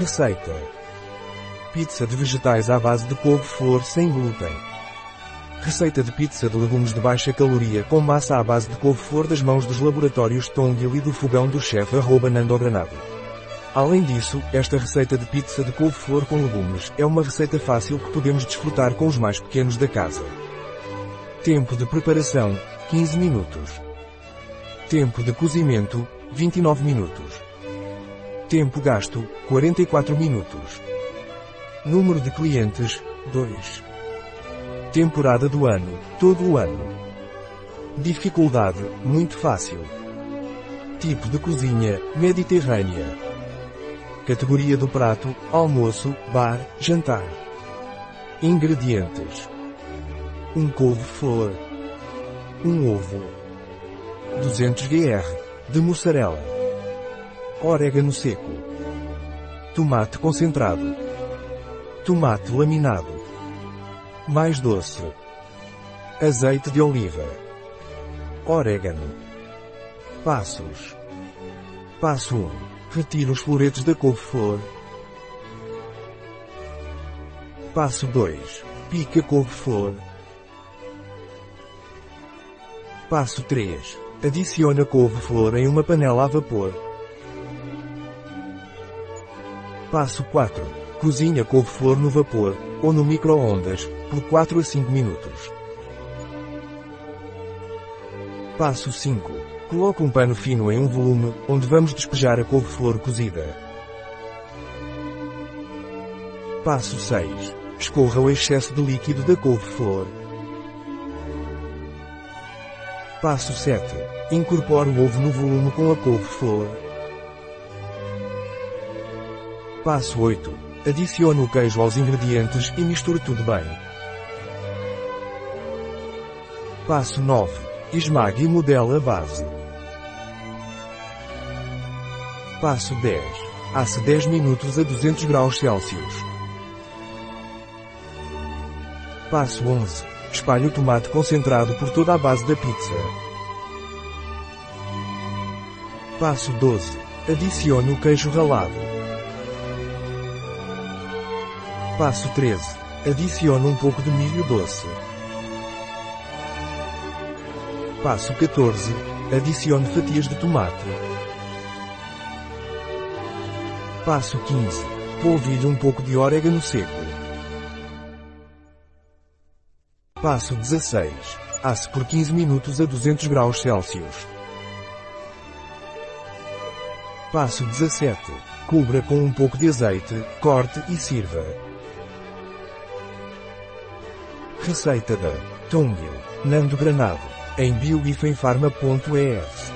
Receita. 0.00 0.56
Pizza 1.74 2.06
de 2.06 2.16
vegetais 2.16 2.70
à 2.70 2.80
base 2.80 3.06
de 3.06 3.14
couve-flor 3.16 3.84
sem 3.84 4.10
glúten. 4.10 4.48
Receita 5.60 6.02
de 6.02 6.10
pizza 6.10 6.48
de 6.48 6.56
legumes 6.56 6.94
de 6.94 7.00
baixa 7.00 7.34
caloria 7.34 7.82
com 7.82 8.00
massa 8.00 8.38
à 8.38 8.42
base 8.42 8.66
de 8.66 8.76
couve-flor 8.76 9.26
das 9.26 9.42
mãos 9.42 9.66
dos 9.66 9.78
laboratórios 9.78 10.48
Tongil 10.48 10.96
e 10.96 11.02
do 11.02 11.12
fogão 11.12 11.46
do 11.46 11.60
chefe 11.60 11.98
arroba 11.98 12.30
Nando 12.30 12.58
Granado. 12.58 12.96
Além 13.74 14.02
disso, 14.02 14.42
esta 14.54 14.78
receita 14.78 15.18
de 15.18 15.26
pizza 15.26 15.62
de 15.62 15.72
couve-flor 15.72 16.24
com 16.24 16.36
legumes 16.36 16.90
é 16.96 17.04
uma 17.04 17.22
receita 17.22 17.58
fácil 17.58 17.98
que 17.98 18.10
podemos 18.10 18.46
desfrutar 18.46 18.94
com 18.94 19.06
os 19.06 19.18
mais 19.18 19.38
pequenos 19.38 19.76
da 19.76 19.86
casa. 19.86 20.24
Tempo 21.44 21.76
de 21.76 21.84
preparação, 21.84 22.58
15 22.88 23.18
minutos. 23.18 23.78
Tempo 24.88 25.22
de 25.22 25.34
cozimento, 25.34 26.08
29 26.32 26.84
minutos. 26.84 27.49
Tempo 28.50 28.80
gasto, 28.80 29.24
44 29.48 30.16
minutos. 30.16 30.82
Número 31.86 32.20
de 32.20 32.32
clientes, 32.32 33.00
2. 33.32 33.80
Temporada 34.92 35.48
do 35.48 35.68
ano, 35.68 35.96
todo 36.18 36.50
o 36.50 36.56
ano. 36.56 36.84
Dificuldade, 37.96 38.82
muito 39.04 39.38
fácil. 39.38 39.78
Tipo 40.98 41.28
de 41.28 41.38
cozinha, 41.38 42.00
mediterrânea. 42.16 43.16
Categoria 44.26 44.76
do 44.76 44.88
prato, 44.88 45.32
almoço, 45.52 46.12
bar, 46.32 46.58
jantar. 46.80 47.22
Ingredientes. 48.42 49.48
Um 50.56 50.68
couve-flor. 50.70 51.52
Um 52.64 52.96
ovo. 52.96 53.22
200 54.42 54.88
gr. 54.88 55.24
De 55.68 55.80
mussarela. 55.80 56.59
Orégano 57.62 58.10
seco. 58.10 58.50
Tomate 59.74 60.18
concentrado. 60.18 60.96
Tomate 62.06 62.50
laminado. 62.52 63.22
Mais 64.26 64.58
doce. 64.58 65.02
Azeite 66.22 66.70
de 66.70 66.80
oliva. 66.80 67.22
Orégano. 68.46 69.14
Passos. 70.24 70.96
Passo 72.00 72.34
1. 72.34 72.50
Retire 72.92 73.30
os 73.30 73.40
floretes 73.40 73.84
da 73.84 73.94
couve-flor. 73.94 74.58
Passo 77.74 78.06
2. 78.06 78.64
Pique 78.88 79.18
a 79.18 79.22
couve-flor. 79.22 79.96
Passo 83.10 83.42
3. 83.42 83.98
Adicione 84.24 84.80
a 84.80 84.86
couve-flor 84.86 85.58
em 85.58 85.68
uma 85.68 85.84
panela 85.84 86.24
a 86.24 86.26
vapor. 86.26 86.89
Passo 89.90 90.22
4. 90.22 90.64
Cozinhe 91.00 91.40
a 91.40 91.44
couve-flor 91.44 91.98
no 91.98 92.08
vapor, 92.10 92.56
ou 92.80 92.92
no 92.92 93.04
micro-ondas, 93.04 93.90
por 94.08 94.20
4 94.22 94.60
a 94.60 94.62
5 94.62 94.88
minutos. 94.88 95.52
Passo 98.56 98.92
5. 98.92 99.32
Coloque 99.68 100.00
um 100.00 100.08
pano 100.08 100.32
fino 100.32 100.70
em 100.70 100.78
um 100.78 100.86
volume, 100.86 101.34
onde 101.48 101.66
vamos 101.66 101.92
despejar 101.92 102.38
a 102.38 102.44
couve-flor 102.44 103.00
cozida. 103.00 103.56
Passo 106.62 107.00
6. 107.00 107.56
Escorra 107.76 108.20
o 108.20 108.30
excesso 108.30 108.72
de 108.72 108.82
líquido 108.82 109.24
da 109.24 109.34
couve-flor. 109.34 110.06
Passo 113.20 113.52
7. 113.52 113.92
Incorpore 114.30 114.90
o 114.90 115.04
ovo 115.04 115.20
no 115.20 115.32
volume 115.32 115.72
com 115.72 115.90
a 115.90 115.96
couve-flor. 115.96 116.68
Passo 119.84 120.20
8. 120.20 120.54
Adicione 120.86 121.40
o 121.40 121.48
queijo 121.48 121.80
aos 121.80 121.96
ingredientes 121.96 122.70
e 122.76 122.82
misture 122.82 123.18
tudo 123.18 123.42
bem. 123.44 123.64
Passo 126.86 127.22
9. 127.22 127.50
Esmague 127.94 128.44
e 128.44 128.48
modele 128.48 128.96
a 128.96 129.00
base. 129.00 129.42
Passo 132.60 132.94
10. 132.96 133.24
Asse 133.74 134.02
10 134.02 134.26
minutos 134.26 134.78
a 134.78 134.82
200 134.82 135.24
graus 135.24 135.56
Celsius. 135.56 136.14
Passo 139.30 139.66
11. 139.66 140.04
Espalhe 140.30 140.66
o 140.66 140.70
tomate 140.70 141.08
concentrado 141.08 141.72
por 141.76 141.88
toda 141.88 142.12
a 142.12 142.18
base 142.18 142.46
da 142.46 142.54
pizza. 142.54 142.94
Passo 146.18 146.52
12. 146.52 146.98
Adicione 147.30 147.92
o 147.92 147.96
queijo 147.98 148.28
ralado. 148.28 148.99
Passo 152.00 152.30
13. 152.30 152.78
Adicione 153.10 153.66
um 153.66 153.76
pouco 153.76 154.00
de 154.00 154.10
milho 154.10 154.42
doce. 154.44 154.86
Passo 158.02 158.32
14. 158.36 158.90
Adicione 159.36 159.84
fatias 159.84 160.26
de 160.26 160.34
tomate. 160.36 160.82
Passo 164.06 164.38
15. 164.38 164.82
Polvilhe 165.22 165.66
um 165.66 165.76
pouco 165.76 166.02
de 166.02 166.16
orégano 166.16 166.62
seco. 166.62 166.88
Passo 170.22 170.54
16. 170.54 171.12
Asse 171.62 171.86
por 171.90 172.06
15 172.06 172.32
minutos 172.32 172.80
a 172.80 172.86
200 172.86 173.26
graus 173.26 173.60
Celsius. 173.60 174.26
Passo 177.30 177.66
17. 177.66 178.18
Cubra 178.66 179.02
com 179.02 179.16
um 179.16 179.30
pouco 179.30 179.58
de 179.58 179.68
azeite, 179.68 180.14
corte 180.40 180.82
e 180.88 180.96
sirva. 180.96 181.69
Receita 184.62 185.16
da 185.16 185.32
Tongil, 185.70 186.12
Nando 186.44 186.76
Granado, 186.76 187.20
em 187.56 187.72
bioifenfarma.es 187.72 189.69